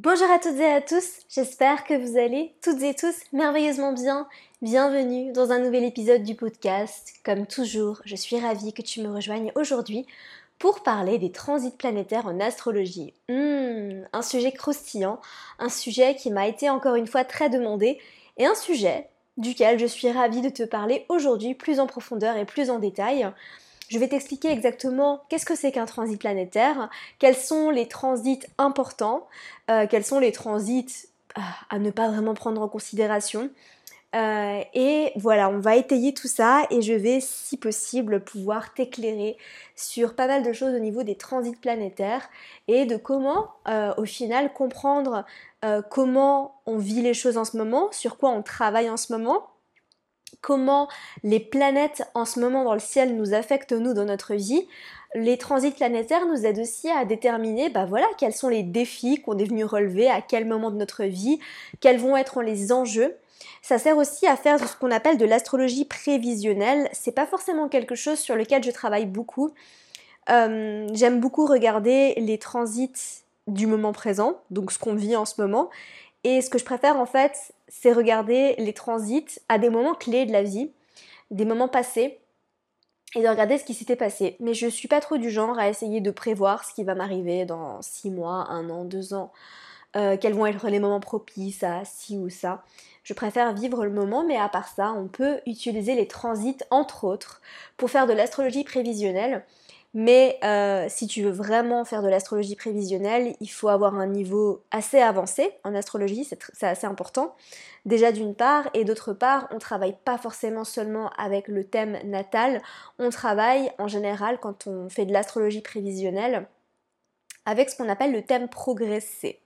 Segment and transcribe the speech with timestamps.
[0.00, 4.28] Bonjour à toutes et à tous, j'espère que vous allez toutes et tous merveilleusement bien.
[4.62, 7.14] Bienvenue dans un nouvel épisode du podcast.
[7.24, 10.06] Comme toujours, je suis ravie que tu me rejoignes aujourd'hui
[10.60, 13.12] pour parler des transits planétaires en astrologie.
[13.28, 15.18] Hmm, un sujet croustillant,
[15.58, 17.98] un sujet qui m'a été encore une fois très demandé
[18.36, 22.44] et un sujet duquel je suis ravie de te parler aujourd'hui plus en profondeur et
[22.44, 23.28] plus en détail.
[23.88, 29.26] Je vais t'expliquer exactement qu'est-ce que c'est qu'un transit planétaire, quels sont les transits importants,
[29.70, 31.08] euh, quels sont les transits
[31.38, 31.40] euh,
[31.70, 33.50] à ne pas vraiment prendre en considération.
[34.14, 39.38] Euh, et voilà, on va étayer tout ça et je vais, si possible, pouvoir t'éclairer
[39.74, 42.28] sur pas mal de choses au niveau des transits planétaires
[42.68, 43.52] et de comment,
[43.98, 45.26] au final, comprendre
[45.90, 49.46] comment on vit les choses en ce moment, sur quoi on travaille en ce moment
[50.40, 50.88] comment
[51.22, 54.66] les planètes en ce moment dans le ciel nous affectent nous dans notre vie.
[55.14, 59.38] Les transits planétaires nous aident aussi à déterminer bah voilà, quels sont les défis qu'on
[59.38, 61.38] est venu relever, à quel moment de notre vie,
[61.80, 63.16] quels vont être les enjeux.
[63.62, 66.88] Ça sert aussi à faire ce qu'on appelle de l'astrologie prévisionnelle.
[66.92, 69.52] C'est pas forcément quelque chose sur lequel je travaille beaucoup.
[70.30, 75.40] Euh, j'aime beaucoup regarder les transits du moment présent, donc ce qu'on vit en ce
[75.40, 75.70] moment,
[76.24, 80.26] et ce que je préfère en fait, c'est regarder les transits à des moments clés
[80.26, 80.70] de la vie,
[81.30, 82.20] des moments passés,
[83.14, 84.36] et de regarder ce qui s'était passé.
[84.40, 87.44] Mais je suis pas trop du genre à essayer de prévoir ce qui va m'arriver
[87.44, 89.32] dans 6 mois, 1 an, 2 ans,
[89.96, 92.64] euh, quels vont être les moments propices à ci ou ça.
[93.04, 97.04] Je préfère vivre le moment, mais à part ça, on peut utiliser les transits, entre
[97.04, 97.40] autres,
[97.78, 99.44] pour faire de l'astrologie prévisionnelle.
[99.94, 104.62] Mais euh, si tu veux vraiment faire de l'astrologie prévisionnelle, il faut avoir un niveau
[104.70, 107.34] assez avancé en astrologie, c'est assez important.
[107.86, 112.60] Déjà d'une part, et d'autre part, on travaille pas forcément seulement avec le thème natal,
[112.98, 116.46] on travaille en général quand on fait de l'astrologie prévisionnelle
[117.46, 119.40] avec ce qu'on appelle le thème progressé.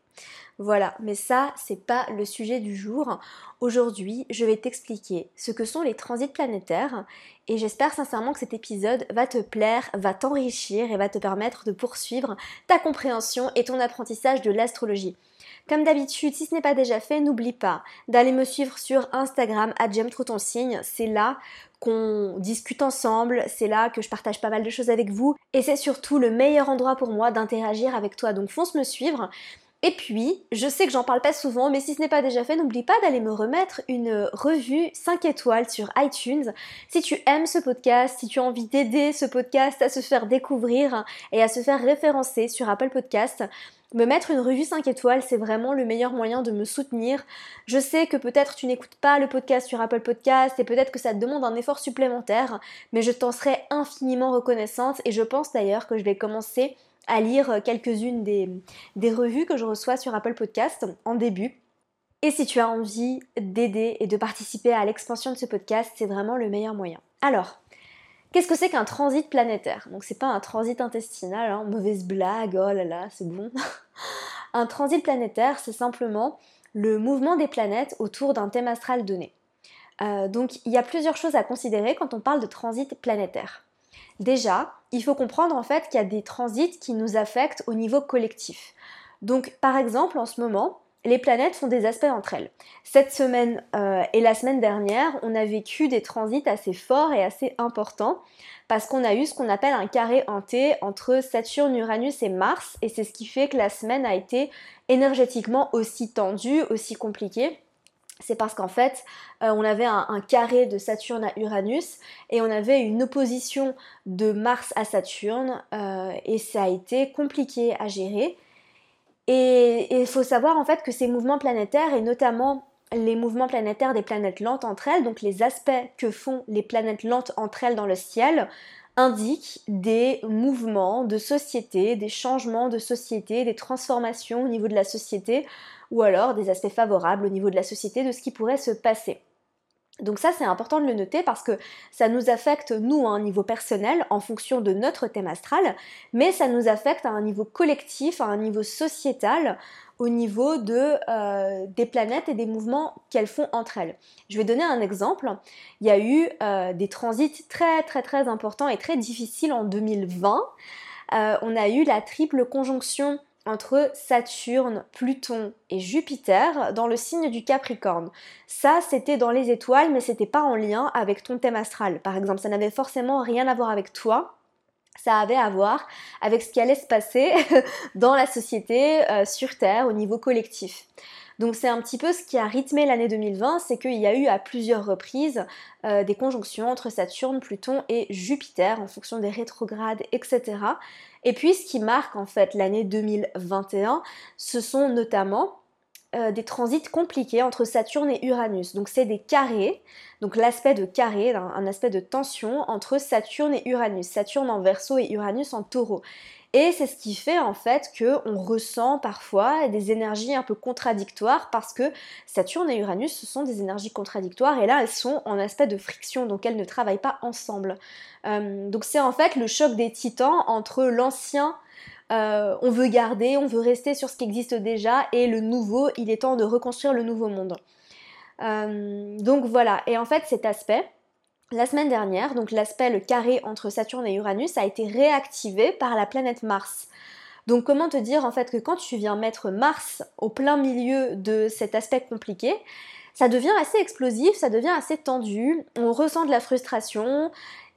[0.59, 3.19] Voilà, mais ça, c'est pas le sujet du jour.
[3.61, 7.05] Aujourd'hui, je vais t'expliquer ce que sont les transits planétaires
[7.49, 11.65] et j'espère sincèrement que cet épisode va te plaire, va t'enrichir et va te permettre
[11.65, 12.37] de poursuivre
[12.67, 15.17] ta compréhension et ton apprentissage de l'astrologie.
[15.69, 19.72] Comme d'habitude, si ce n'est pas déjà fait, n'oublie pas d'aller me suivre sur Instagram
[19.78, 20.81] à ton signe.
[20.83, 21.39] C'est là
[21.81, 25.62] qu'on discute ensemble, c'est là que je partage pas mal de choses avec vous et
[25.62, 28.33] c'est surtout le meilleur endroit pour moi d'interagir avec toi.
[28.33, 29.31] Donc fonce me suivre.
[29.84, 32.44] Et puis, je sais que j'en parle pas souvent, mais si ce n'est pas déjà
[32.44, 36.53] fait, n'oublie pas d'aller me remettre une revue 5 étoiles sur iTunes.
[36.88, 40.26] Si tu aimes ce podcast, si tu as envie d'aider ce podcast à se faire
[40.26, 43.42] découvrir et à se faire référencer sur Apple Podcast,
[43.92, 47.25] me mettre une revue 5 étoiles, c'est vraiment le meilleur moyen de me soutenir.
[47.66, 51.00] Je sais que peut-être tu n'écoutes pas le podcast sur Apple Podcast et peut-être que
[51.00, 52.60] ça te demande un effort supplémentaire,
[52.92, 56.76] mais je t'en serai infiniment reconnaissante et je pense d'ailleurs que je vais commencer
[57.07, 58.49] à lire quelques-unes des,
[58.97, 61.61] des revues que je reçois sur Apple Podcast en début.
[62.23, 66.07] Et si tu as envie d'aider et de participer à l'expansion de ce podcast, c'est
[66.07, 67.01] vraiment le meilleur moyen.
[67.21, 67.61] Alors,
[68.33, 69.89] qu'est-ce que c'est qu'un transit planétaire?
[69.91, 73.51] Donc c'est pas un transit intestinal, hein, mauvaise blague, oh là là, c'est bon.
[74.53, 76.39] un transit planétaire, c'est simplement
[76.75, 79.33] le mouvement des planètes autour d'un thème astral donné.
[80.01, 83.65] Euh, donc il y a plusieurs choses à considérer quand on parle de transit planétaire.
[84.20, 87.75] Déjà, il faut comprendre en fait qu'il y a des transits qui nous affectent au
[87.75, 88.75] niveau collectif.
[89.22, 92.50] Donc par exemple, en ce moment, les planètes font des aspects entre elles.
[92.84, 97.25] Cette semaine euh, et la semaine dernière, on a vécu des transits assez forts et
[97.25, 98.19] assez importants
[98.69, 102.76] parce qu'on a eu ce qu'on appelle un carré hanté entre Saturne, Uranus et Mars
[102.82, 104.50] et c'est ce qui fait que la semaine a été
[104.88, 107.59] énergétiquement aussi tendue, aussi compliquée
[108.25, 109.05] c'est parce qu'en fait,
[109.43, 111.99] euh, on avait un, carré de Saturne à Uranus
[112.31, 113.75] et on avait une opposition
[114.06, 118.37] de Mars à Saturne euh, et ça a été compliqué à gérer.
[119.27, 123.94] Et il faut savoir en fait que ces mouvements planétaires et notamment les mouvements planétaires
[123.94, 127.77] des planètes lentes entre elles, donc les aspects que font les planètes lentes entre elles
[127.77, 128.49] dans le ciel,
[128.97, 134.84] indiquent des mouvements de société, des changements de société, des transformations au niveau de la
[134.84, 135.47] société
[135.92, 138.72] ou alors des aspects favorables au niveau de la société de ce qui pourrait se
[138.72, 139.21] passer.
[140.00, 141.59] Donc ça c'est important de le noter parce que
[141.91, 145.77] ça nous affecte nous à un niveau personnel en fonction de notre thème astral,
[146.15, 149.59] mais ça nous affecte à un niveau collectif, à un niveau sociétal,
[149.98, 153.97] au niveau de, euh, des planètes et des mouvements qu'elles font entre elles.
[154.30, 155.30] Je vais donner un exemple.
[155.83, 159.62] Il y a eu euh, des transits très très très importants et très difficiles en
[159.62, 160.42] 2020.
[161.15, 167.30] Euh, on a eu la triple conjonction entre Saturne, Pluton et Jupiter dans le signe
[167.30, 168.10] du Capricorne.
[168.47, 172.00] Ça, c'était dans les étoiles, mais c'était pas en lien avec ton thème astral.
[172.00, 174.36] Par exemple, ça n'avait forcément rien à voir avec toi,
[175.03, 175.89] ça avait à voir
[176.21, 177.33] avec ce qui allait se passer
[177.94, 180.86] dans la société, euh, sur Terre, au niveau collectif.
[181.38, 184.15] Donc c'est un petit peu ce qui a rythmé l'année 2020, c'est qu'il y a
[184.15, 185.45] eu à plusieurs reprises
[185.84, 190.59] euh, des conjonctions entre Saturne, Pluton et Jupiter en fonction des rétrogrades, etc.
[191.24, 194.03] Et puis ce qui marque en fait l'année 2021,
[194.36, 195.63] ce sont notamment
[196.15, 198.74] euh, des transits compliqués entre Saturne et Uranus.
[198.74, 199.83] Donc c'est des carrés,
[200.21, 204.07] donc l'aspect de carré, un, aspect de tension entre Saturne et Uranus.
[204.09, 206.03] Saturne en verso et Uranus en taureau.
[206.54, 210.54] Et c'est ce qui fait en fait que on ressent parfois des énergies un peu
[210.54, 211.91] contradictoires parce que
[212.27, 215.78] Saturne et Uranus ce sont des énergies contradictoires et là elles sont en aspect de
[215.78, 217.77] friction donc elles ne travaillent pas ensemble.
[218.27, 221.57] Euh, donc c'est en fait le choc des titans entre l'ancien
[222.13, 225.89] euh, on veut garder, on veut rester sur ce qui existe déjà, et le nouveau,
[225.97, 227.57] il est temps de reconstruire le nouveau monde.
[228.43, 230.84] Euh, donc voilà, et en fait cet aspect,
[231.53, 235.95] la semaine dernière, donc l'aspect, le carré entre Saturne et Uranus, a été réactivé par
[235.95, 236.89] la planète Mars.
[237.47, 241.16] Donc comment te dire en fait que quand tu viens mettre Mars au plein milieu
[241.16, 242.54] de cet aspect compliqué,
[243.15, 247.31] ça devient assez explosif, ça devient assez tendu, on ressent de la frustration,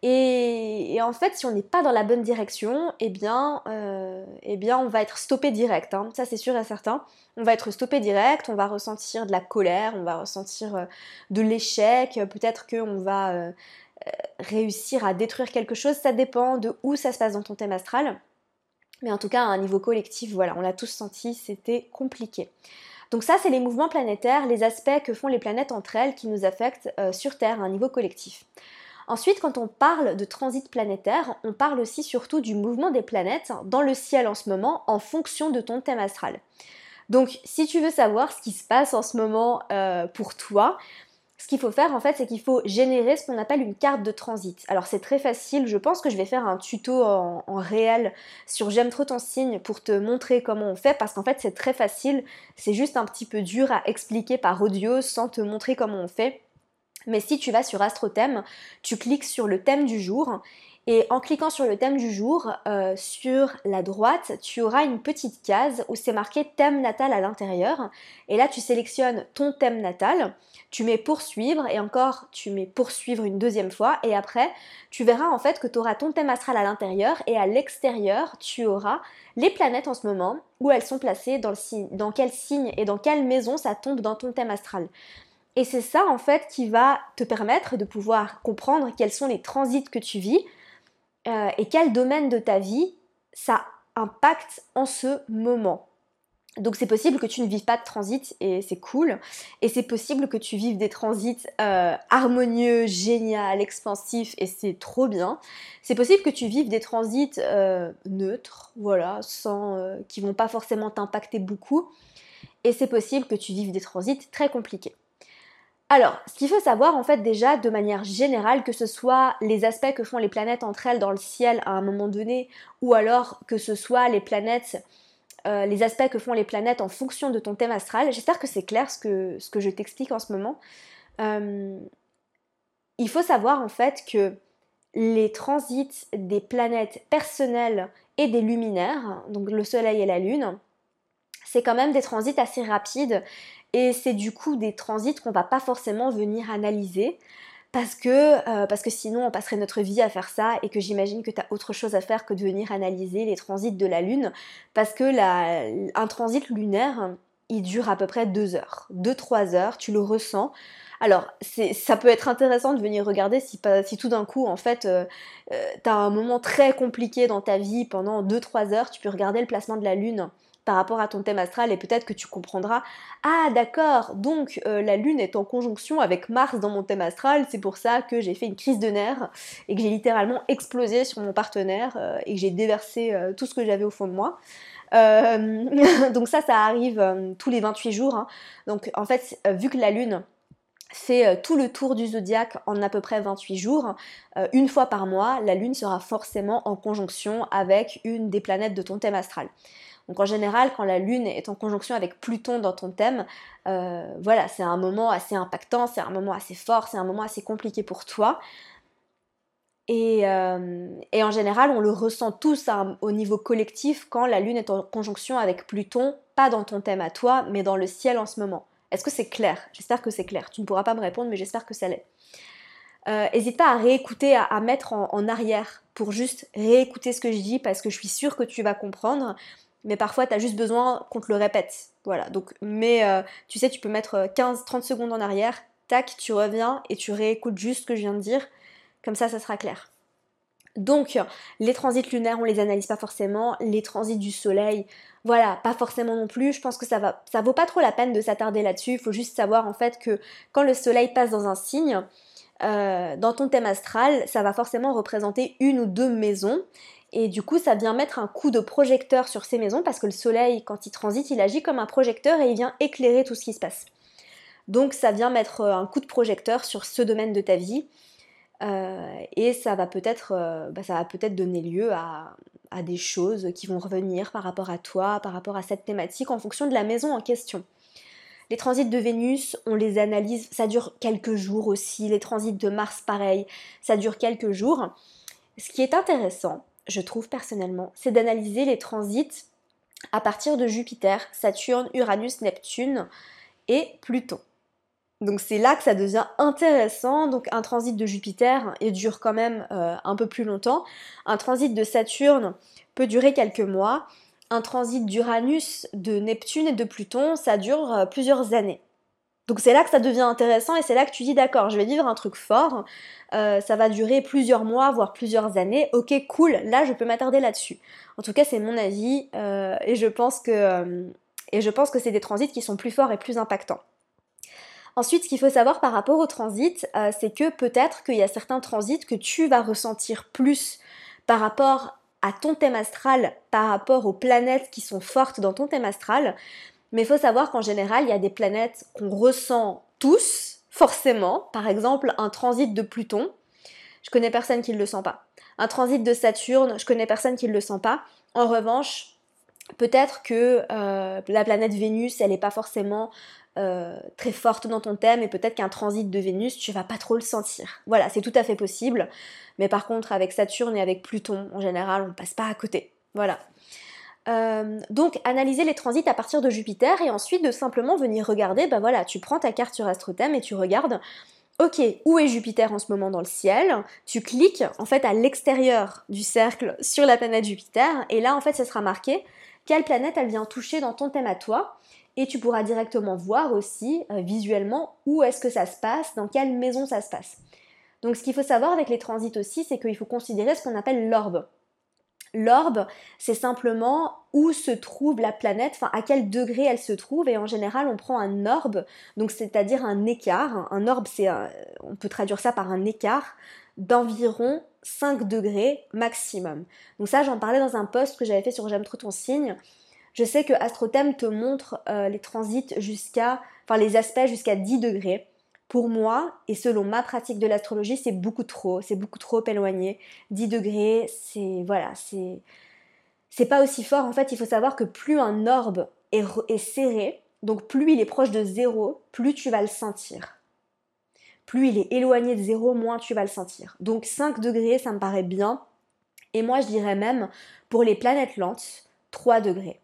[0.08, 4.56] et, en fait, si on n'est pas dans la bonne direction, eh bien, euh, eh
[4.56, 5.96] bien on va être stoppé direct.
[5.96, 6.12] Hein.
[6.14, 7.04] Ça, c'est sûr et certain.
[7.38, 10.86] On va être stoppé direct, on va ressentir de la colère, on va ressentir euh,
[11.32, 13.52] de l'échec, peut-être qu'on va euh,
[14.40, 15.96] réussir à détruire quelque chose.
[15.96, 18.22] Ça dépend de où ça se passe dans ton thème astral.
[19.02, 22.52] Mais en tout cas, à un niveau collectif, voilà, on l'a tous senti, c'était compliqué.
[23.10, 26.28] Donc ça, c'est les mouvements planétaires, les aspects que font les planètes entre elles qui
[26.28, 28.46] nous affectent sur Terre à un niveau collectif.
[29.08, 33.52] Ensuite, quand on parle de transit planétaire, on parle aussi surtout du mouvement des planètes
[33.66, 36.40] dans le ciel en ce moment en fonction de ton thème astral.
[37.10, 40.78] Donc, si tu veux savoir ce qui se passe en ce moment euh, pour toi,
[41.38, 44.02] ce qu'il faut faire en fait, c'est qu'il faut générer ce qu'on appelle une carte
[44.04, 44.64] de transit.
[44.68, 48.14] Alors c'est très facile, je pense que je vais faire un tuto en, en réel
[48.48, 51.54] sur J'aime trop ton signe pour te montrer comment on fait, parce qu'en fait c'est
[51.54, 52.24] très facile,
[52.56, 56.08] c'est juste un petit peu dur à expliquer par audio sans te montrer comment on
[56.08, 56.42] fait.
[57.08, 58.44] Mais si tu vas sur AstroThème,
[58.82, 60.42] tu cliques sur le thème du jour
[60.88, 65.02] et en cliquant sur le thème du jour, euh, sur la droite, tu auras une
[65.02, 67.90] petite case où c'est marqué thème natal à l'intérieur.
[68.30, 70.36] Et là, tu sélectionnes ton thème natal,
[70.70, 73.98] tu mets poursuivre et encore tu mets poursuivre une deuxième fois.
[74.04, 74.48] Et après,
[74.92, 78.38] tu verras en fait que tu auras ton thème astral à l'intérieur et à l'extérieur,
[78.38, 79.02] tu auras
[79.38, 83.26] les planètes en ce moment, où elles sont placées, dans, quel signe et dans quelle
[83.26, 84.88] maison ça tombe dans ton thème astral.
[85.56, 89.42] Et c'est ça en fait qui va te permettre de pouvoir comprendre quels sont les
[89.42, 90.44] transits que tu vis
[91.28, 92.94] euh, et quel domaine de ta vie
[93.34, 93.66] ça
[93.96, 95.88] impacte en ce moment.
[96.58, 99.20] Donc c'est possible que tu ne vives pas de transit et c'est cool.
[99.62, 105.08] Et c'est possible que tu vives des transits euh, harmonieux, génial, expansifs et c'est trop
[105.08, 105.40] bien.
[105.82, 110.90] C'est possible que tu vives des transits euh, neutres, voilà, sans, qui vont pas forcément
[110.90, 111.90] t'impacter beaucoup.
[112.64, 114.96] Et c'est possible que tu vives des transits très compliqués.
[115.90, 119.66] Alors, ce qu'il faut savoir en fait déjà de manière générale, que ce soit les
[119.66, 122.50] aspects que font les planètes entre elles dans le ciel à un moment donné,
[122.82, 124.84] ou alors que ce soit les planètes,
[125.46, 128.48] euh, les aspects que font les planètes en fonction de ton thème astral, j'espère que
[128.48, 130.60] c'est clair ce que, je t'explique en ce moment.
[131.22, 131.80] Euh,
[132.98, 134.34] il faut savoir en fait que
[134.96, 140.58] les transits des planètes personnelles et des luminaires, donc le Soleil et la Lune,
[141.46, 143.24] c'est quand même des transits assez rapides
[143.76, 147.20] et c'est du coup des transits qu'on va pas forcément venir analyser
[147.74, 151.32] parce que, euh, sinon on passerait notre vie à faire ça et que j'imagine que
[151.32, 154.32] tu as autre chose à faire que de venir analyser les transits de la Lune
[154.74, 157.16] parce que la, un transit lunaire
[157.50, 160.54] il dure à peu près deux heures, deux trois heures, tu le ressens.
[161.02, 161.28] Alors,
[161.74, 165.04] ça peut être intéressant de venir regarder si, si tout d'un coup, en fait, euh,
[165.52, 169.10] euh, tu as un moment très compliqué dans ta vie pendant 2-3 heures, tu peux
[169.10, 170.30] regarder le placement de la Lune
[170.66, 172.84] par rapport à ton thème astral et peut-être que tu comprendras
[173.24, 177.46] ah d'accord donc euh, la lune est en conjonction avec Mars dans mon thème astral
[177.50, 179.30] c'est pour ça que j'ai fait une crise de nerfs
[179.70, 183.46] et que j'ai littéralement explosé sur mon partenaire euh, et que j'ai déversé euh, tout
[183.46, 184.40] ce que j'avais au fond de moi
[186.14, 188.28] donc ça ça arrive tous les 28 jours hein.
[188.66, 190.24] donc en fait vu que la lune
[190.94, 193.96] fait tout le tour du zodiaque en à peu près 28 jours.
[194.54, 198.82] une fois par mois, la Lune sera forcément en conjonction avec une des planètes de
[198.82, 199.50] ton thème astral.
[200.08, 203.26] Donc en général, quand la Lune est en conjonction avec Pluton dans ton thème,
[203.68, 207.24] euh, voilà, c'est un moment assez impactant, c'est un moment assez fort, c'est un moment
[207.24, 208.40] assez compliqué pour toi.
[209.88, 212.70] Et, euh, en général, on le ressent tous
[213.02, 217.02] au niveau collectif quand la Lune est en conjonction avec Pluton, pas dans ton thème
[217.02, 218.66] à toi, mais dans le ciel en ce moment.
[218.92, 219.60] Est-ce que c'est clair?
[219.74, 220.50] J'espère que c'est clair.
[220.50, 222.06] Tu ne pourras pas me répondre, mais j'espère que ça l'est.
[223.08, 227.38] N'hésite euh, pas à réécouter, à, mettre en, arrière pour juste réécouter ce que je
[227.38, 229.36] dis parce que je suis sûre que tu vas comprendre.
[229.86, 231.92] Mais parfois, tu as juste besoin qu'on te le répète.
[232.04, 232.30] Voilà.
[232.30, 236.84] Donc, mais euh, tu sais, tu peux mettre 15-30 secondes en arrière, tac, tu reviens
[236.90, 238.46] et tu réécoutes juste ce que je viens de dire.
[239.04, 239.92] Comme ça, ça sera clair.
[240.76, 241.18] Donc,
[241.60, 243.56] les transits lunaires, on les analyse pas forcément.
[243.62, 244.86] Les transits du soleil,
[245.24, 246.52] voilà, pas forcément non plus.
[246.52, 248.94] Je pense que ça va, ça vaut pas trop la peine de s'attarder là-dessus.
[248.94, 250.20] Il faut juste savoir en fait que
[250.52, 252.02] quand le soleil passe dans un signe,
[252.64, 256.62] euh, dans ton thème astral, ça va forcément représenter une ou deux maisons.
[257.18, 260.06] Et du coup, ça vient mettre un coup de projecteur sur ces maisons parce que
[260.06, 263.36] le soleil, quand il transite, il agit comme un projecteur et il vient éclairer tout
[263.36, 263.86] ce qui se passe.
[264.68, 267.88] Donc, ça vient mettre un coup de projecteur sur ce domaine de ta vie.
[268.62, 272.36] Euh, et ça va peut-être euh, bah, peut-être donner lieu à,
[272.84, 276.40] des choses qui vont revenir par rapport à toi, par rapport à cette thématique, en
[276.40, 277.64] fonction de la maison en question.
[278.50, 282.10] Les transits de Vénus, on les analyse, ça dure quelques jours aussi.
[282.10, 283.48] Les transits de Mars, pareil,
[283.82, 284.90] ça dure quelques jours.
[285.58, 289.46] Ce qui est intéressant, je trouve personnellement, c'est d'analyser les transits
[290.12, 293.08] à partir de Jupiter, Saturne, Uranus, Neptune
[293.68, 294.40] et Pluton.
[295.22, 297.28] Donc c'est là que ça devient intéressant.
[297.28, 300.84] Donc un transit de Jupiter, il dure quand même euh, un peu plus longtemps.
[301.26, 302.54] Un transit de Saturne
[302.94, 304.08] peut durer quelques mois.
[304.52, 308.80] Un transit d'Uranus, de Neptune et de Pluton, ça dure euh, plusieurs années.
[309.48, 311.78] Donc c'est là que ça devient intéressant et c'est là que tu dis d'accord, je
[311.78, 312.84] vais vivre un truc fort,
[313.34, 315.90] euh, ça va durer plusieurs mois, voire plusieurs années.
[315.94, 317.78] Ok, cool, là je peux m'attarder là-dessus.
[318.18, 321.06] En tout cas, c'est mon avis et je pense que
[321.52, 323.82] et je pense que c'est des transits qui sont plus forts et plus impactants.
[324.98, 328.24] Ensuite, ce qu'il faut savoir par rapport au transit, euh, c'est que peut-être qu'il y
[328.24, 330.80] a certains transits que tu vas ressentir plus
[331.28, 335.68] par rapport à ton thème astral, par rapport aux planètes qui sont fortes dans ton
[335.68, 336.36] thème astral.
[336.96, 341.50] Mais il faut savoir qu'en général, il y a des planètes qu'on ressent tous, forcément.
[341.52, 343.32] Par exemple, un transit de Pluton,
[344.02, 345.26] je connais personne qui ne le sent pas.
[345.58, 348.04] Un transit de Saturne, je connais personne qui ne le sent pas.
[348.34, 349.18] En revanche,
[349.78, 353.12] peut-être que euh, la planète Vénus, elle n'est pas forcément
[353.58, 356.98] euh, très forte dans ton thème et peut-être qu'un transit de Vénus, tu vas pas
[356.98, 357.82] trop le sentir.
[357.88, 359.10] Voilà, c'est tout à fait possible.
[359.60, 362.94] Mais par contre, avec Saturne et avec Pluton, en général, on passe pas à côté.
[363.16, 363.38] Voilà.
[364.28, 368.68] Euh, donc, analyser les transits à partir de Jupiter et ensuite de simplement venir regarder,
[368.68, 371.00] ben voilà, tu prends ta carte sur AstroThème et tu regardes,
[371.60, 373.84] ok, où est Jupiter en ce moment dans le ciel?
[374.06, 378.42] Tu cliques en fait à l'extérieur du cercle sur la planète Jupiter et là en
[378.42, 379.24] fait ça sera marqué
[379.66, 381.78] quelle planète elle vient toucher dans ton thème à toi
[382.18, 386.28] et tu pourras directement voir aussi euh, visuellement où est-ce que ça se passe, dans
[386.28, 387.38] quelle maison ça se passe.
[388.02, 390.78] Donc ce qu'il faut savoir avec les transits aussi, c'est qu'il faut considérer ce qu'on
[390.78, 391.46] appelle l'orbe.
[392.36, 392.86] L'orbe,
[393.18, 397.38] c'est simplement où se trouve la planète, enfin à quel degré elle se trouve, et
[397.38, 398.86] en général on prend un orbe,
[399.18, 400.68] donc c'est-à-dire un écart.
[400.72, 401.28] Un orbe, c'est,
[401.82, 403.36] on peut traduire ça par un écart
[403.78, 406.66] d'environ 5 degrés maximum.
[407.00, 409.58] Donc ça, j'en parlais dans un post que j'avais fait sur J'aime trop ton signe.
[410.14, 414.80] Je sais que AstroThem te montre euh, les transits jusqu'à, enfin les aspects jusqu'à 10
[414.80, 415.28] degrés.
[415.68, 420.00] Pour moi, et selon ma pratique de l'astrologie, c'est beaucoup trop, c'est beaucoup trop éloigné.
[420.32, 422.42] 10 degrés, c'est, voilà, c'est,
[423.32, 424.06] c'est pas aussi fort.
[424.06, 428.06] En fait, il faut savoir que plus un orbe est, serré, donc plus il est
[428.06, 430.38] proche de zéro, plus tu vas le sentir.
[431.46, 433.76] Plus il est éloigné de zéro, moins tu vas le sentir.
[433.80, 435.62] Donc 5 degrés, ça me paraît bien.
[436.34, 437.30] Et moi, je dirais même,
[437.70, 439.80] pour les planètes lentes, 3 degrés.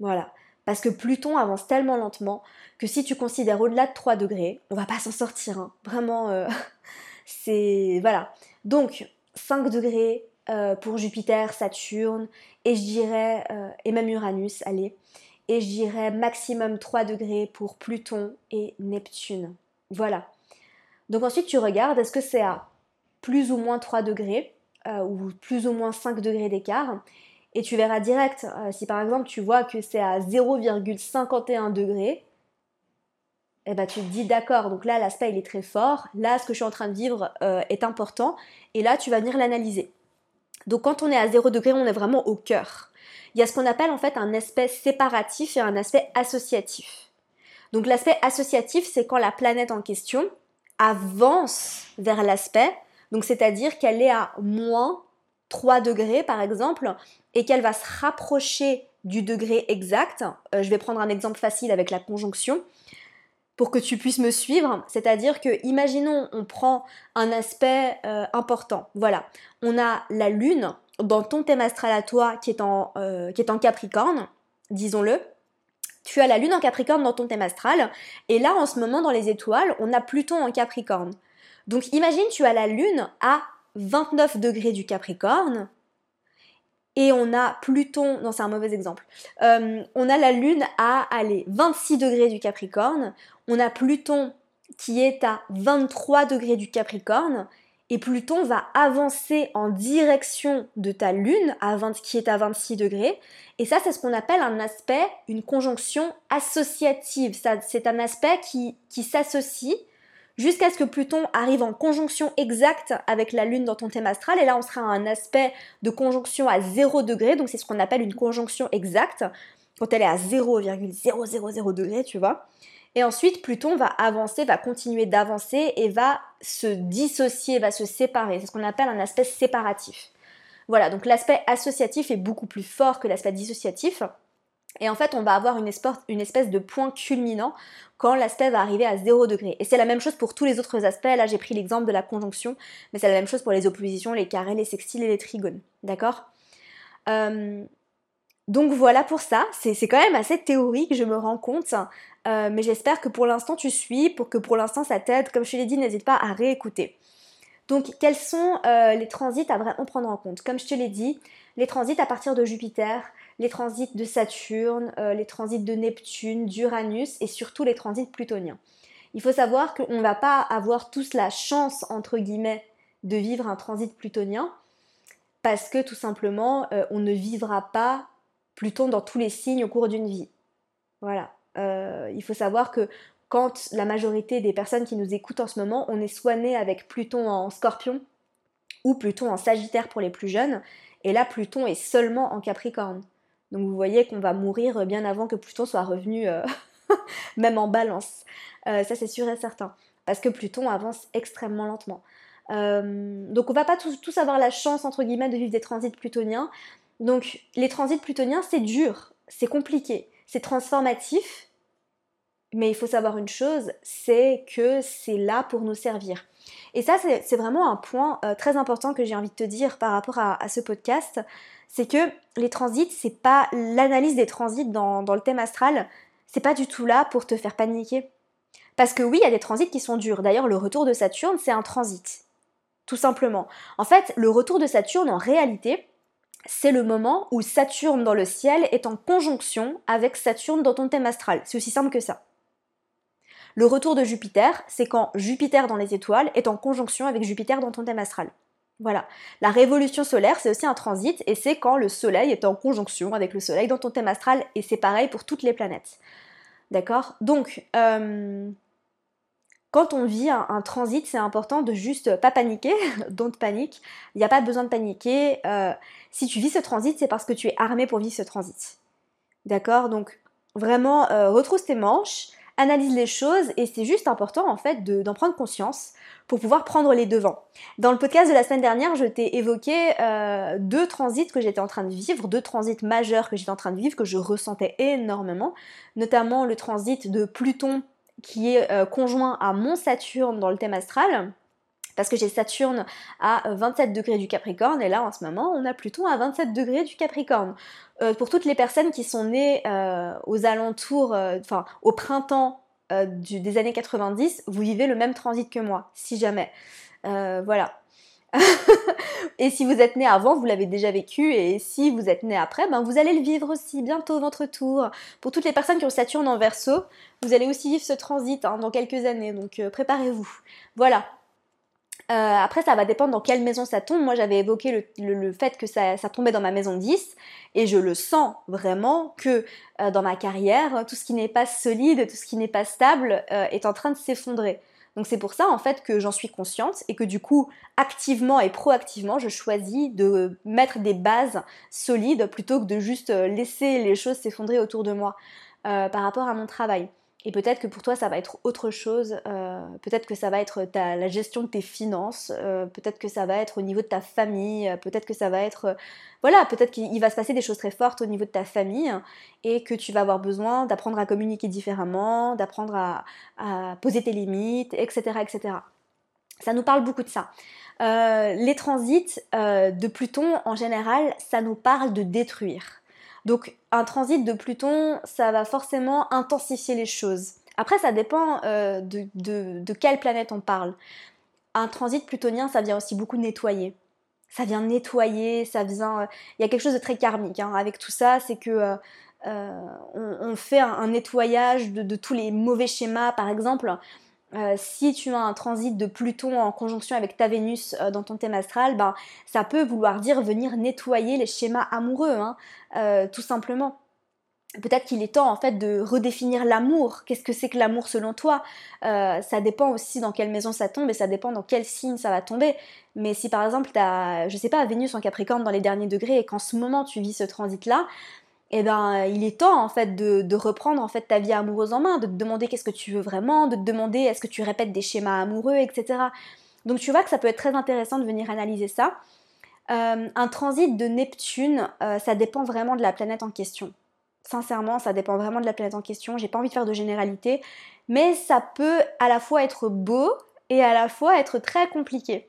[0.00, 0.32] Voilà.
[0.64, 2.42] Parce que Pluton avance tellement lentement
[2.78, 5.58] que si tu considères au-delà de 3 degrés, on va pas s'en sortir.
[5.58, 5.72] Hein.
[5.84, 6.48] Vraiment, euh,
[7.26, 7.98] c'est.
[8.00, 8.32] Voilà.
[8.64, 12.28] Donc, 5 degrés euh, pour Jupiter, Saturne,
[12.64, 13.44] et je dirais.
[13.50, 14.96] Euh, et même Uranus, allez.
[15.48, 19.54] Et je dirais maximum 3 degrés pour Pluton et Neptune.
[19.90, 20.26] Voilà.
[21.10, 22.68] Donc ensuite, tu regardes, est-ce que c'est à
[23.20, 24.54] plus ou moins 3 degrés,
[24.86, 27.02] ou plus ou moins 5 degrés d'écart?
[27.54, 32.24] Et tu verras direct, euh, si par exemple tu vois que c'est à 0,51 degrés,
[33.66, 36.46] eh ben tu te dis d'accord, donc là l'aspect il est très fort, là ce
[36.46, 38.36] que je suis en train de vivre euh, est important,
[38.74, 39.92] et là tu vas venir l'analyser.
[40.66, 42.90] Donc quand on est à 0 degré, on est vraiment au cœur.
[43.34, 47.10] Il y a ce qu'on appelle en fait un aspect séparatif et un aspect associatif.
[47.72, 50.28] Donc l'aspect associatif, c'est quand la planète en question
[50.78, 52.72] avance vers l'aspect,
[53.12, 55.02] donc c'est-à-dire qu'elle est à moins
[55.48, 56.94] 3 degrés par exemple,
[57.34, 60.24] et qu'elle va se rapprocher du degré exact.
[60.54, 62.62] Euh, je vais prendre un exemple facile avec la conjonction
[63.56, 64.84] pour que tu puisses me suivre.
[64.88, 68.88] C'est-à-dire que, imaginons, on prend un aspect euh, important.
[68.94, 69.24] Voilà,
[69.62, 73.40] on a la Lune dans ton thème astral à toi qui est en, euh, qui
[73.40, 74.26] est en Capricorne,
[74.70, 75.20] disons-le.
[76.04, 77.90] Tu as la Lune en Capricorne dans ton thème astral,
[78.28, 81.12] et là, en ce moment, dans les étoiles, on a Pluton en Capricorne.
[81.66, 83.40] Donc, imagine, tu as la Lune à
[83.76, 85.68] 29 degrés du Capricorne,
[86.96, 89.06] et on a Pluton, non c'est un mauvais exemple,
[89.42, 93.14] euh, on a la Lune à aller 26 degrés du Capricorne,
[93.48, 94.32] on a Pluton
[94.78, 97.46] qui est à 23 degrés du Capricorne,
[97.90, 102.76] et Pluton va avancer en direction de ta Lune à 20, qui est à 26
[102.76, 103.20] degrés,
[103.58, 109.02] et ça c'est ce qu'on appelle un aspect, une conjonction associative, c'est un aspect qui
[109.02, 109.76] s'associe
[110.36, 114.38] jusqu'à ce que Pluton arrive en conjonction exacte avec la Lune dans ton thème astral.
[114.40, 117.66] Et là, on sera à un aspect de conjonction à 0 degré, donc c'est ce
[117.66, 119.24] qu'on appelle une conjonction exacte,
[119.78, 122.46] quand elle est à 0,000 degré, tu vois.
[122.94, 128.38] Et ensuite, Pluton va avancer, va continuer d'avancer et va se dissocier, va se séparer.
[128.38, 130.10] C'est ce qu'on appelle un aspect séparatif.
[130.68, 134.02] Voilà, donc l'aspect associatif est beaucoup plus fort que l'aspect dissociatif.
[134.80, 137.54] Et en fait, on va avoir une, espèce de point culminant
[137.96, 139.56] quand l'aspect va arriver à 0 degré.
[139.60, 141.04] Et c'est la même chose pour tous les autres aspects.
[141.04, 142.56] Là, j'ai pris l'exemple de la conjonction,
[142.92, 145.60] mais c'est la même chose pour les oppositions, les carrés, les sextiles et les trigones.
[145.84, 146.24] D'accord?
[147.08, 147.64] Euh,
[148.48, 149.46] Donc voilà pour ça.
[149.52, 151.74] C'est quand même assez théorique, je me rends compte.
[152.26, 155.30] Euh, mais j'espère que pour l'instant tu suis, pour que pour l'instant ça t'aide.
[155.30, 156.96] Comme je te l'ai dit, n'hésite pas à réécouter.
[157.68, 160.88] Donc quels sont euh, les transits à vraiment prendre en compte Comme je te l'ai
[160.88, 161.18] dit,
[161.56, 163.02] les transits à partir de Jupiter,
[163.38, 168.58] les transits de Saturne, euh, les transits de Neptune, d'Uranus et surtout les transits plutoniens.
[169.14, 172.64] Il faut savoir qu'on ne va pas avoir tous la chance, entre guillemets,
[173.02, 174.52] de vivre un transit plutonien
[175.42, 178.08] parce que tout simplement, euh, on ne vivra pas
[178.56, 180.28] Pluton dans tous les signes au cours d'une vie.
[181.00, 181.32] Voilà.
[181.56, 182.88] Il faut savoir que
[183.34, 186.54] quand la majorité des personnes qui nous écoutent en ce moment, on est soit né
[186.54, 188.00] avec Pluton en scorpion
[188.84, 190.62] ou Pluton en sagittaire pour les plus jeunes,
[191.02, 193.02] et là Pluton est seulement en capricorne.
[193.50, 196.44] Donc vous voyez qu'on va mourir bien avant que Pluton soit revenu euh,
[197.36, 198.24] même en balance.
[198.68, 199.74] Euh, ça c'est sûr et certain.
[200.06, 202.04] Parce que Pluton avance extrêmement lentement.
[202.50, 205.90] Euh, donc on va pas tous, avoir la chance entre guillemets de vivre des transits
[205.90, 206.52] plutoniens.
[207.00, 211.48] Donc les transits plutoniens c'est dur, c'est compliqué, c'est transformatif.
[212.54, 216.24] Mais il faut savoir une chose, c'est que c'est là pour nous servir.
[216.72, 219.92] Et ça, c'est vraiment un point très important que j'ai envie de te dire par
[219.92, 221.20] rapport à ce podcast
[221.74, 225.88] c'est que les transits, c'est pas l'analyse des transits dans, le thème astral,
[226.28, 228.10] c'est pas du tout là pour te faire paniquer.
[228.76, 230.22] Parce que oui, il y a des transits qui sont durs.
[230.22, 232.26] D'ailleurs, le retour de Saturne, c'est un transit.
[232.86, 233.48] Tout simplement.
[233.76, 235.88] En fait, le retour de Saturne, en réalité,
[236.46, 240.88] c'est le moment où Saturne dans le ciel est en conjonction avec Saturne dans ton
[240.88, 241.40] thème astral.
[241.44, 242.22] C'est aussi simple que ça.
[243.54, 247.60] Le retour de Jupiter, c'est quand Jupiter dans les étoiles est en conjonction avec Jupiter
[247.60, 248.30] dans ton thème astral.
[248.80, 249.06] Voilà.
[249.40, 253.14] La révolution solaire, c'est aussi un transit et c'est quand le Soleil est en conjonction
[253.14, 256.00] avec le Soleil dans ton thème astral et c'est pareil pour toutes les planètes.
[256.72, 257.14] D'accord?
[257.20, 258.50] Donc, euh,
[259.70, 262.74] quand on vit un, transit, c'est important de juste pas paniquer,
[263.10, 263.80] don't panique.
[264.14, 265.38] Il n'y a pas besoin de paniquer.
[265.46, 265.72] Euh,
[266.10, 268.78] si tu vis ce transit, c'est parce que tu es armé pour vivre ce transit.
[269.46, 269.88] D'accord?
[269.88, 270.20] Donc,
[270.56, 275.14] vraiment, euh, retrousse tes manches, analyse les choses et c'est juste important en fait d'en
[275.14, 275.92] prendre conscience
[276.28, 277.42] pour pouvoir prendre les devants.
[277.78, 281.60] Dans le podcast de la semaine dernière, je t'ai évoqué euh, deux transits que j'étais
[281.60, 284.16] en train de vivre, deux transits majeurs que j'étais en train de vivre, que je
[284.16, 285.54] ressentais énormément,
[285.96, 287.82] notamment le transit de Pluton
[288.22, 291.32] qui est euh, conjoint à mon Saturne dans le thème astral,
[291.96, 292.84] parce que j'ai Saturne
[293.20, 296.52] à 27 degrés du Capricorne et là en ce moment on a Pluton à 27
[296.52, 297.54] degrés du Capricorne.
[298.02, 299.62] Euh, pour toutes les personnes qui sont nées
[300.26, 305.58] aux alentours, enfin au printemps euh, des années 90, vous vivez le même transit que
[305.58, 306.50] moi, si jamais.
[307.06, 307.80] Euh, voilà.
[309.38, 312.36] et si vous êtes né avant, vous l'avez déjà vécu, et si vous êtes né
[312.36, 314.90] après, ben vous allez le vivre aussi bientôt votre tour.
[315.22, 316.84] Pour toutes les personnes qui ont Saturne en verso,
[317.22, 320.28] vous allez aussi vivre ce transit hein, dans quelques années, donc euh, préparez-vous.
[320.76, 321.06] Voilà,
[322.10, 324.02] euh, après, ça va dépendre dans quelle maison ça tombe.
[324.02, 327.16] Moi, j'avais évoqué le, fait que ça, tombait dans ma maison 10
[327.54, 329.44] et je le sens vraiment que
[329.80, 332.64] euh, dans ma carrière, tout ce qui n'est pas solide, tout ce qui n'est pas
[332.64, 334.60] stable euh, est en train de s'effondrer.
[334.96, 338.38] Donc c'est pour ça en fait que j'en suis consciente et que du coup, activement
[338.38, 343.96] et proactivement, je choisis de mettre des bases solides plutôt que de juste laisser les
[343.96, 345.16] choses s'effondrer autour de moi
[345.64, 346.88] par rapport à mon travail.
[347.26, 349.18] Et peut-être que pour toi, ça va être autre chose.
[349.26, 352.30] Euh, peut-être que ça va être ta, la gestion de tes finances.
[352.36, 354.68] Euh, peut-être que ça va être au niveau de ta famille.
[354.68, 355.74] Euh, peut-être que ça va être...
[356.20, 358.92] voilà, peut-être qu'il va se passer des choses très fortes au niveau de ta famille
[359.42, 363.04] et que tu vas avoir besoin d'apprendre à communiquer différemment, d'apprendre à,
[363.38, 365.54] à, poser tes limites, etc., etc.
[366.40, 367.30] Ça nous parle beaucoup de ça.
[367.80, 372.82] les transits de Pluton, en général, ça nous parle de détruire.
[373.24, 377.34] Donc un transit de Pluton, ça va forcément intensifier les choses.
[377.56, 380.74] Après, ça dépend euh, de, quelle planète on parle.
[381.54, 383.74] un transit plutonien, ça vient aussi beaucoup nettoyer.
[384.28, 386.02] Ça vient nettoyer, ça vient.
[386.02, 386.06] Euh,
[386.38, 388.76] il y a quelque chose de très karmique hein, avec tout ça, c'est que
[389.26, 389.60] euh,
[389.94, 393.12] on, fait un, nettoyage de, tous les mauvais schémas.
[393.12, 393.78] Par exemple,
[394.56, 398.34] si tu as un transit de Pluton en conjonction avec ta Vénus dans ton thème
[398.34, 398.94] astral, ben,
[399.26, 402.36] ça peut vouloir dire venir nettoyer les schémas amoureux, hein,
[403.12, 403.78] tout simplement
[404.60, 407.04] peut-être qu'il est temps en fait de redéfinir l'amour.
[407.04, 408.42] Qu'est-ce que c'est que l'amour selon toi?
[408.84, 411.96] Euh, Ça dépend aussi dans quelle maison ça tombe et ça dépend dans quel signe
[411.96, 412.54] ça va tomber.
[412.94, 415.86] Mais si par exemple tu as, je sais pas, Vénus en Capricorne dans les derniers
[415.88, 417.86] degrés et qu'en ce moment tu vis ce transit-là,
[418.50, 421.80] eh ben il est temps en fait de, reprendre en fait ta vie amoureuse en
[421.80, 424.42] main, de te demander qu'est-ce que tu veux vraiment, de te demander est-ce que tu
[424.42, 425.98] répètes des schémas amoureux, etc.
[426.64, 428.94] Donc tu vois que ça peut être très intéressant de venir analyser ça.
[429.70, 433.72] Euh, un transit de Neptune, euh, ça dépend vraiment de la planète en question.
[434.22, 436.18] Sincèrement, ça dépend vraiment de la planète en question.
[436.18, 437.42] J'ai pas envie de faire de généralité,
[437.88, 440.12] mais ça peut à la fois être beau
[440.50, 442.28] et à la fois être très compliqué.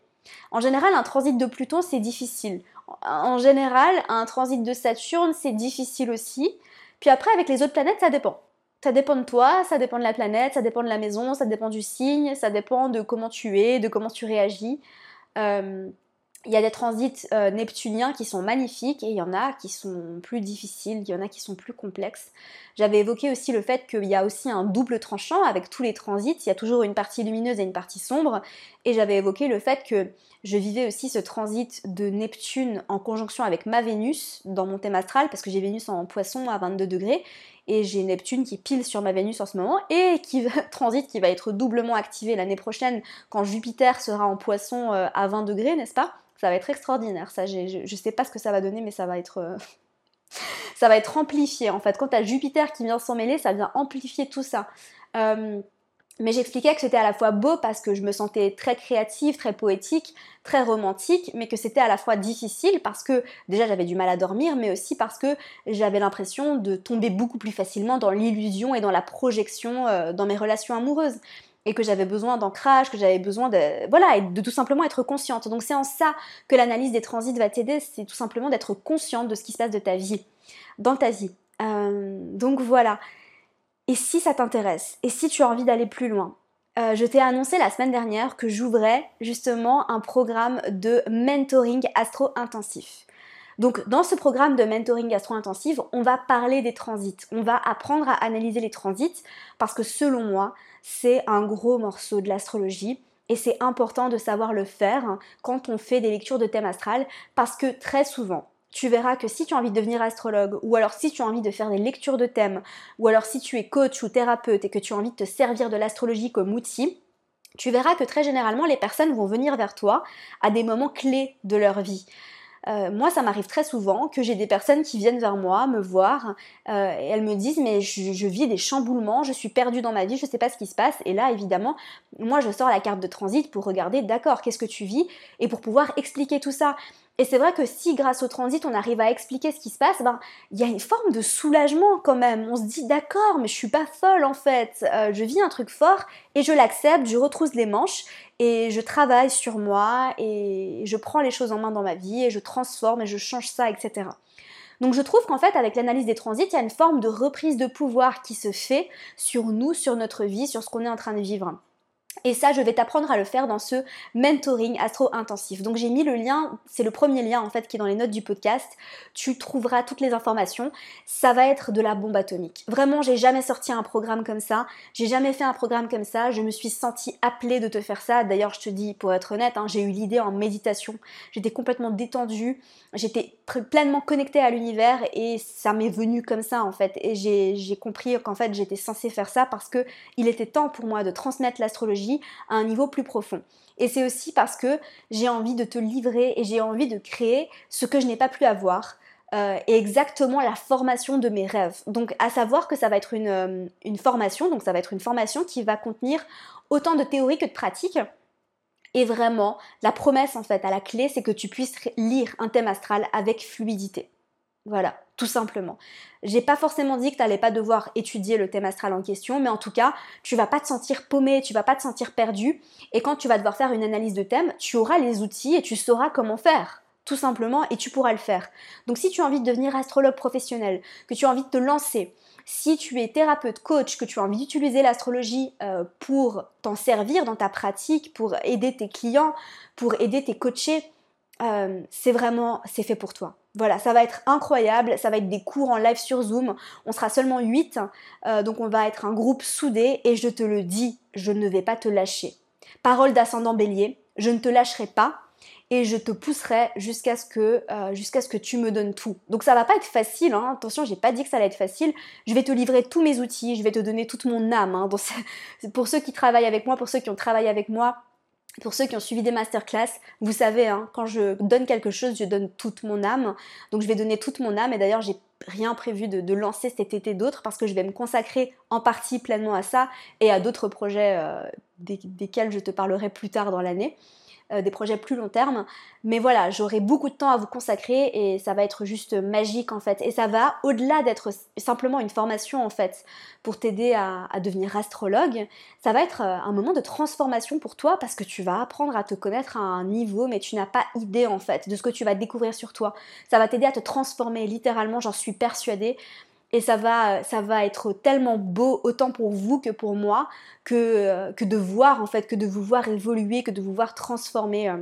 [0.52, 2.62] En général, un transit de Pluton, c'est difficile.
[3.02, 6.56] En général, un transit de Saturne, c'est difficile aussi.
[7.00, 8.40] Puis après, avec les autres planètes, ça dépend.
[8.84, 11.46] Ça dépend de toi, ça dépend de la planète, ça dépend de la maison, ça
[11.46, 14.80] dépend du signe, ça dépend de comment tu es, de comment tu réagis.
[15.38, 15.90] Euh,
[16.46, 19.54] il y a des transits euh, neptuniens qui sont magnifiques et il y en a
[19.54, 22.32] qui sont plus difficiles, il y en a qui sont plus complexes.
[22.76, 25.94] J'avais évoqué aussi le fait qu'il y a aussi un double tranchant avec tous les
[25.94, 28.42] transits, il y a toujours une partie lumineuse et une partie sombre,
[28.86, 30.08] et j'avais évoqué le fait que
[30.46, 34.94] je vivais aussi ce transit de Neptune en conjonction avec ma Vénus dans mon thème
[34.94, 37.24] astral, parce que j'ai Vénus en poisson à 22 degrés,
[37.68, 41.20] et j'ai Neptune qui pile sur ma Vénus en ce moment, et qui transit qui
[41.20, 45.76] va être doublement activé l'année prochaine quand Jupiter sera en poisson euh, à 20 degrés,
[45.76, 46.14] n'est-ce pas?
[46.40, 47.32] Ça va être extraordinaire.
[47.32, 49.40] Ça, je, ne sais pas ce que ça va donner, mais ça va être.
[49.40, 49.58] Euh,
[50.76, 51.98] ça va être amplifié en fait.
[51.98, 54.68] Quand tu as Jupiter qui vient s'en mêler, ça vient amplifier tout ça.
[55.18, 55.60] Euh,
[56.20, 59.36] mais j'expliquais que c'était à la fois beau parce que je me sentais très créative,
[59.36, 63.84] très poétique, très romantique, mais que c'était à la fois difficile parce que déjà j'avais
[63.84, 65.36] du mal à dormir, mais aussi parce que
[65.68, 70.26] j'avais l'impression de tomber beaucoup plus facilement dans l'illusion et dans la projection euh, dans
[70.26, 71.20] mes relations amoureuses
[71.66, 75.04] et que j'avais besoin d'ancrage, que j'avais besoin de voilà, et de tout simplement être
[75.04, 75.50] consciente.
[75.50, 76.16] Donc c'est en ça
[76.48, 79.58] que l'analyse des transits va t'aider, c'est tout simplement d'être consciente de ce qui se
[79.58, 80.24] passe de ta vie,
[80.78, 81.32] dans ta vie.
[81.62, 83.00] Euh, donc voilà.
[83.88, 86.36] Et si ça t'intéresse, et si tu as envie d'aller plus loin,
[86.78, 93.06] euh, je t'ai annoncé la semaine dernière que j'ouvrais justement un programme de mentoring astro-intensif.
[93.60, 98.10] Donc dans ce programme de mentoring astro-intensif, on va parler des transits, on va apprendre
[98.10, 99.24] à analyser les transits
[99.58, 104.52] parce que selon moi, c'est un gros morceau de l'astrologie et c'est important de savoir
[104.52, 108.90] le faire quand on fait des lectures de thème astral parce que très souvent, tu
[108.90, 111.42] verras que si tu as envie de devenir astrologue, ou alors si tu as envie
[111.42, 112.62] de faire des lectures de thèmes,
[113.00, 115.26] ou alors si tu es coach ou thérapeute et que tu as envie de te
[115.26, 117.02] servir de l'astrologie comme outil,
[117.58, 120.04] tu verras que très généralement les personnes vont venir vers toi
[120.42, 122.06] à des moments clés de leur vie.
[122.68, 125.80] Euh, moi, ça m'arrive très souvent que j'ai des personnes qui viennent vers moi, me
[125.80, 126.36] voir,
[126.70, 130.06] euh, et elles me disent mais je, vis des chamboulements, je suis perdue dans ma
[130.06, 130.96] vie, je ne sais pas ce qui se passe.
[131.06, 131.76] Et là, évidemment,
[132.20, 135.08] moi, je sors la carte de transit pour regarder, d'accord, qu'est-ce que tu vis,
[135.40, 136.76] et pour pouvoir expliquer tout ça.
[137.18, 139.78] Et c'est vrai que si grâce au transit on arrive à expliquer ce qui se
[139.78, 140.20] passe, ben
[140.52, 142.48] il y a une forme de soulagement quand même.
[142.52, 144.86] On se dit d'accord, mais je suis pas folle en fait.
[144.94, 146.04] Euh, je vis un truc fort
[146.36, 148.04] et je l'accepte, je retrousse les manches
[148.40, 152.26] et je travaille sur moi et je prends les choses en main dans ma vie
[152.26, 154.10] et je transforme et je change ça, etc.
[154.82, 157.08] Donc je trouve qu'en fait avec l'analyse des transits, il y a une forme de
[157.08, 160.90] reprise de pouvoir qui se fait sur nous, sur notre vie, sur ce qu'on est
[160.90, 161.60] en train de vivre.
[162.24, 165.62] Et ça, je vais t'apprendre à le faire dans ce mentoring astro-intensif.
[165.62, 167.96] Donc j'ai mis le lien, c'est le premier lien en fait qui est dans les
[167.96, 168.68] notes du podcast.
[169.14, 170.72] Tu trouveras toutes les informations.
[171.06, 172.64] Ça va être de la bombe atomique.
[172.68, 174.66] Vraiment, j'ai jamais sorti un programme comme ça.
[174.94, 176.32] J'ai jamais fait un programme comme ça.
[176.32, 178.24] Je me suis sentie appelée de te faire ça.
[178.24, 180.96] D'ailleurs, je te dis, pour être honnête, hein, j'ai eu l'idée en méditation.
[181.32, 182.60] J'étais complètement détendue.
[182.94, 183.34] J'étais
[183.70, 186.94] pleinement connectée à l'univers et ça m'est venu comme ça en fait.
[187.02, 189.86] Et j'ai compris qu'en fait j'étais censée faire ça parce que
[190.18, 192.05] il était temps pour moi de transmettre l'astrologie
[192.50, 193.42] à un niveau plus profond.
[193.78, 194.80] Et c'est aussi parce que
[195.12, 198.30] j'ai envie de te livrer et j'ai envie de créer ce que je n'ai pas
[198.30, 198.98] pu avoir.
[199.34, 201.82] Euh, et exactement la formation de mes rêves.
[201.88, 204.94] Donc à savoir que ça va être une, euh, une formation, donc ça va être
[204.94, 206.24] une formation qui va contenir
[206.70, 207.98] autant de théorie que de pratique
[208.96, 212.48] et vraiment, la promesse en fait à la clé, c'est que tu puisses lire un
[212.48, 214.10] thème astral avec fluidité.
[214.66, 215.78] Voilà, tout simplement.
[216.24, 219.40] J'ai pas forcément dit que tu n'allais pas devoir étudier le thème astral en question,
[219.40, 222.14] mais en tout cas, tu vas pas te sentir paumé, tu vas pas te sentir
[222.14, 225.56] perdu, et quand tu vas devoir faire une analyse de thème, tu auras les outils
[225.56, 228.50] et tu sauras comment faire tout simplement, et tu pourras le faire.
[228.88, 231.58] Donc si tu as envie de devenir astrologue professionnel, que tu as envie de te
[231.58, 232.14] lancer,
[232.48, 237.26] Si tu es thérapeute, coach, que tu as envie d'utiliser l'astrologie euh, pour t'en servir
[237.26, 239.34] dans ta pratique, pour aider tes clients,
[239.76, 240.84] pour aider tes coachés,
[241.42, 243.36] euh, c'est vraiment, c'est fait pour toi.
[243.56, 246.92] Voilà, ça va être incroyable, ça va être des cours en live sur Zoom, on
[246.92, 247.80] sera seulement 8,
[248.26, 251.48] euh, donc on va être un groupe soudé et je te le dis, je ne
[251.48, 252.34] vais pas te lâcher.
[252.84, 255.16] Parole d'ascendant bélier, je ne te lâcherai pas
[255.72, 259.18] et je te pousserai jusqu'à ce que euh, jusqu'à ce que tu me donnes tout.
[259.30, 260.54] Donc ça va pas être facile, hein.
[260.54, 261.94] attention, j'ai pas dit que ça allait être facile.
[262.28, 264.76] Je vais te livrer tous mes outils, je vais te donner toute mon âme.
[264.76, 264.90] Hein.
[265.74, 267.98] pour ceux qui travaillent avec moi, pour ceux qui ont travaillé avec moi,
[268.62, 269.90] pour ceux qui ont suivi des masterclass,
[270.22, 273.36] vous savez, hein, quand je donne quelque chose, je donne toute mon âme.
[273.72, 275.16] Donc je vais donner toute mon âme et d'ailleurs j'ai
[275.48, 279.20] rien prévu de, lancer cet été d'autres parce que je vais me consacrer en partie
[279.20, 279.90] pleinement à ça
[280.20, 281.44] et à d'autres projets euh,
[281.80, 283.96] desquels je te parlerai plus tard dans l'année.
[284.52, 285.66] Euh, des projets plus long terme.
[286.04, 289.72] Mais voilà, j'aurai beaucoup de temps à vous consacrer et ça va être juste magique
[289.72, 290.04] en fait.
[290.04, 293.06] Et ça va, au-delà d'être simplement une formation en fait
[293.42, 295.48] pour t'aider à, devenir astrologue,
[295.84, 298.96] ça va être euh, un moment de transformation pour toi parce que tu vas apprendre
[298.96, 301.82] à te connaître à un niveau mais tu n'as pas idée en fait de ce
[301.82, 302.94] que tu vas découvrir sur toi.
[303.32, 305.98] Ça va t'aider à te transformer littéralement, j'en suis persuadée
[306.52, 310.30] et ça va, être tellement beau autant pour vous que pour moi
[310.64, 313.94] que, que de voir en fait, que de vous voir évoluer, que de vous voir
[313.94, 314.70] transformer.
[314.70, 314.78] Euh,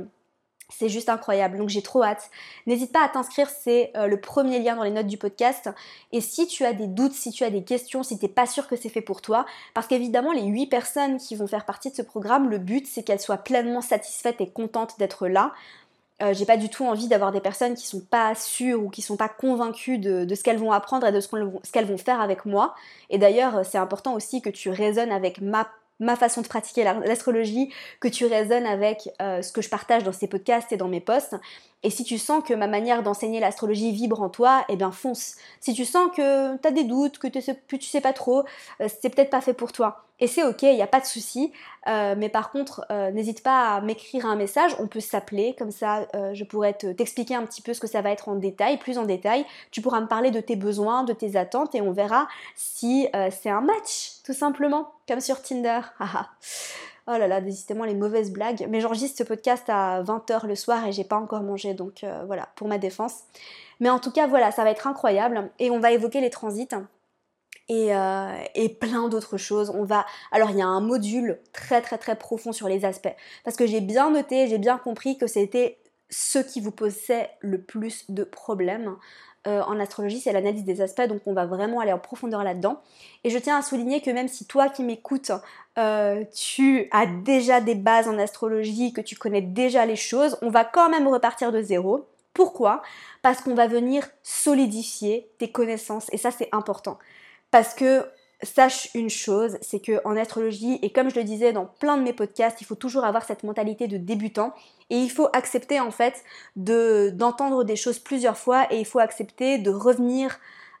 [0.70, 2.30] c'est juste incroyable, donc j'ai trop hâte.
[2.66, 5.70] N'hésite pas à t'inscrire, c'est euh, le premier lien dans les notes du podcast.
[6.10, 8.46] Et si tu as des doutes, si tu as des questions, si tu n'es pas
[8.46, 11.90] sûr que c'est fait pour toi, parce qu'évidemment les 8 personnes qui vont faire partie
[11.90, 15.52] de ce programme, le but c'est qu'elles soient pleinement satisfaites et contentes d'être là.
[16.22, 19.02] Euh, j'ai pas du tout envie d'avoir des personnes qui sont pas sûres ou qui
[19.02, 21.28] sont pas convaincues de, ce qu'elles vont apprendre et de ce
[21.72, 22.74] qu'elles vont faire avec moi.
[23.10, 25.68] Et d'ailleurs, c'est important aussi que tu raisonnes avec ma
[26.00, 30.12] ma façon de pratiquer l'astrologie, que tu raisonnes avec euh, ce que je partage dans
[30.12, 31.36] ces podcasts et dans mes posts.
[31.82, 35.36] Et si tu sens que ma manière d'enseigner l'astrologie vibre en toi, eh bien fonce.
[35.60, 38.44] Si tu sens que tu as des doutes, que tu sais, sais pas trop,
[38.80, 40.04] euh, c'est peut-être pas fait pour toi.
[40.24, 41.52] Et c'est ok, il n'y a pas de souci.
[41.86, 44.74] Euh, mais par contre, euh, n'hésite pas à m'écrire un message.
[44.78, 48.10] On peut s'appeler, comme ça je pourrais t'expliquer un petit peu ce que ça va
[48.10, 49.44] être en détail, plus en détail.
[49.70, 53.50] Tu pourras me parler de tes besoins, de tes attentes et on verra si c'est
[53.50, 55.80] un match, tout simplement, comme sur Tinder.
[57.06, 58.66] Oh là là, décidément les mauvaises blagues.
[58.70, 62.24] Mais j'enregistre ce podcast à 20h le soir et j'ai pas encore mangé, donc euh,
[62.26, 63.24] voilà, pour ma défense.
[63.78, 65.50] Mais en tout cas, voilà, ça va être incroyable.
[65.58, 66.68] Et on va évoquer les transits.
[67.68, 69.70] Et, euh, et, plein d'autres choses.
[69.70, 70.04] On va.
[70.32, 73.14] Alors il y a un module très très très profond sur les aspects.
[73.42, 75.78] Parce que j'ai bien noté, j'ai bien compris que c'était
[76.10, 78.96] ce qui vous posait le plus de problèmes.
[79.46, 82.80] Euh, en astrologie, c'est l'analyse des aspects, donc on va vraiment aller en profondeur là-dedans.
[83.24, 85.32] Et je tiens à souligner que même si toi qui m'écoutes,
[85.76, 90.48] euh, tu as déjà des bases en astrologie, que tu connais déjà les choses, on
[90.48, 92.06] va quand même repartir de zéro.
[92.32, 92.80] Pourquoi?
[93.20, 96.98] Parce qu'on va venir solidifier tes connaissances, et ça c'est important.
[97.54, 98.04] Parce que
[98.42, 102.02] sache une chose, c'est que en astrologie, et comme je le disais dans plein de
[102.02, 104.52] mes podcasts, il faut toujours avoir cette mentalité de débutant
[104.90, 106.24] et il faut accepter en fait
[106.56, 110.36] de, d'entendre des choses plusieurs fois et il faut accepter de revenir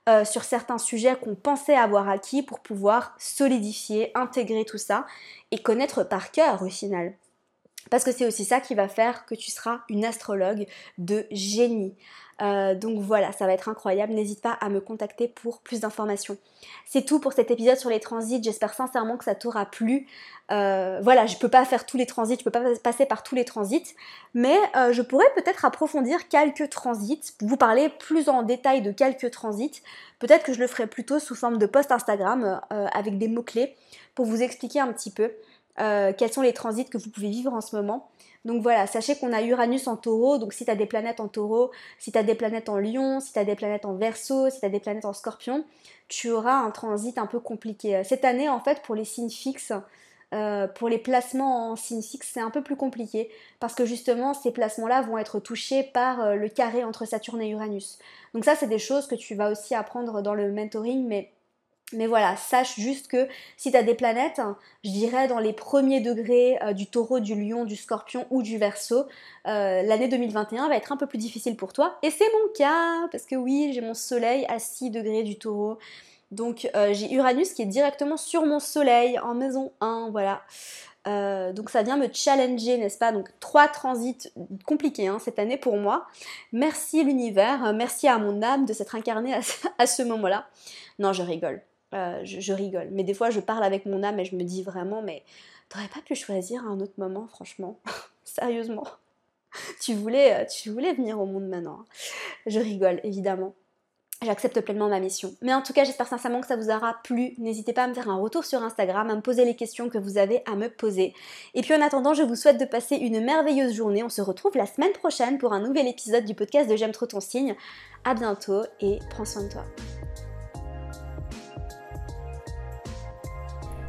[0.08, 5.06] euh, sur certains sujets qu'on pensait avoir acquis pour pouvoir solidifier, intégrer tout ça
[5.52, 7.14] et connaître par cœur au final.
[7.88, 10.66] Parce que c'est aussi ça qui va faire que tu seras une astrologue
[10.98, 11.94] de génie.
[12.42, 14.12] Euh, donc voilà, ça va être incroyable.
[14.12, 16.36] N'hésite pas à me contacter pour plus d'informations.
[16.86, 18.42] C'est tout pour cet épisode sur les transits.
[18.42, 20.06] J'espère sincèrement que ça t'aura plu.
[20.50, 23.34] Euh, voilà, je peux pas faire tous les transits, je peux pas passer par tous
[23.34, 23.94] les transits,
[24.34, 29.30] mais euh, je pourrais peut-être approfondir quelques transits, vous parler plus en détail de quelques
[29.30, 29.82] transits.
[30.18, 33.74] Peut-être que je le ferai plutôt sous forme de post Instagram avec des mots-clés
[34.14, 35.32] pour vous expliquer un petit peu
[35.76, 38.08] quels sont les transits que vous pouvez vivre en ce moment.
[38.44, 41.70] Donc voilà, sachez qu'on a Uranus en taureau, donc si tu des planètes en taureau,
[41.98, 44.80] si tu des planètes en lion, si tu des planètes en verso, si tu des
[44.80, 45.64] planètes en scorpion,
[46.08, 48.04] tu auras un transit un peu compliqué.
[48.04, 49.72] Cette année, en fait, pour les signes fixes,
[50.34, 54.34] euh, pour les placements en signes fixes, c'est un peu plus compliqué parce que justement,
[54.34, 57.98] ces placements-là vont être touchés par euh, le carré entre Saturne et Uranus.
[58.34, 61.30] Donc ça, c'est des choses que tu vas aussi apprendre dans le mentoring, mais
[61.92, 64.40] mais voilà, sache juste que si tu as des planètes,
[64.84, 68.56] je dirais dans les premiers degrés euh, du taureau, du lion, du scorpion ou du
[68.56, 69.04] verso,
[69.46, 71.98] euh, l'année 2021 va être un peu plus difficile pour toi.
[72.02, 75.78] Et c'est mon cas, parce que oui, j'ai mon soleil à 6 degrés du taureau.
[76.30, 80.42] Donc euh, j'ai Uranus qui est directement sur mon soleil en maison 1, voilà.
[81.52, 83.12] donc ça vient me challenger, n'est-ce pas?
[83.12, 84.32] Donc trois transits
[84.64, 86.06] compliqués hein, cette année pour moi.
[86.50, 89.34] Merci l'univers, merci à mon âme de s'être incarnée
[89.78, 90.46] à ce moment-là.
[90.98, 91.62] Non, je rigole.
[91.94, 92.88] Euh, je, rigole.
[92.90, 95.22] Mais des fois, je parle avec mon âme et je me dis vraiment, mais
[95.68, 97.78] t'aurais pas pu choisir un autre moment, franchement
[98.24, 98.84] Sérieusement
[99.80, 101.80] tu voulais, euh, tu voulais venir au monde maintenant.
[101.80, 101.86] Hein.
[102.46, 103.54] Je rigole, évidemment.
[104.22, 105.34] j'accepte pleinement ma mission.
[105.42, 107.34] Mais en tout cas, j'espère sincèrement que ça vous aura plu.
[107.38, 109.98] N'hésitez pas à me faire un retour sur Instagram, à me poser les questions que
[109.98, 111.14] vous avez à me poser.
[111.54, 114.02] Et puis en attendant, je vous souhaite de passer une merveilleuse journée.
[114.02, 117.06] On se retrouve la semaine prochaine pour un nouvel épisode du podcast de J'aime trop
[117.06, 117.54] ton signe.
[118.04, 119.64] À bientôt et prends soin de toi.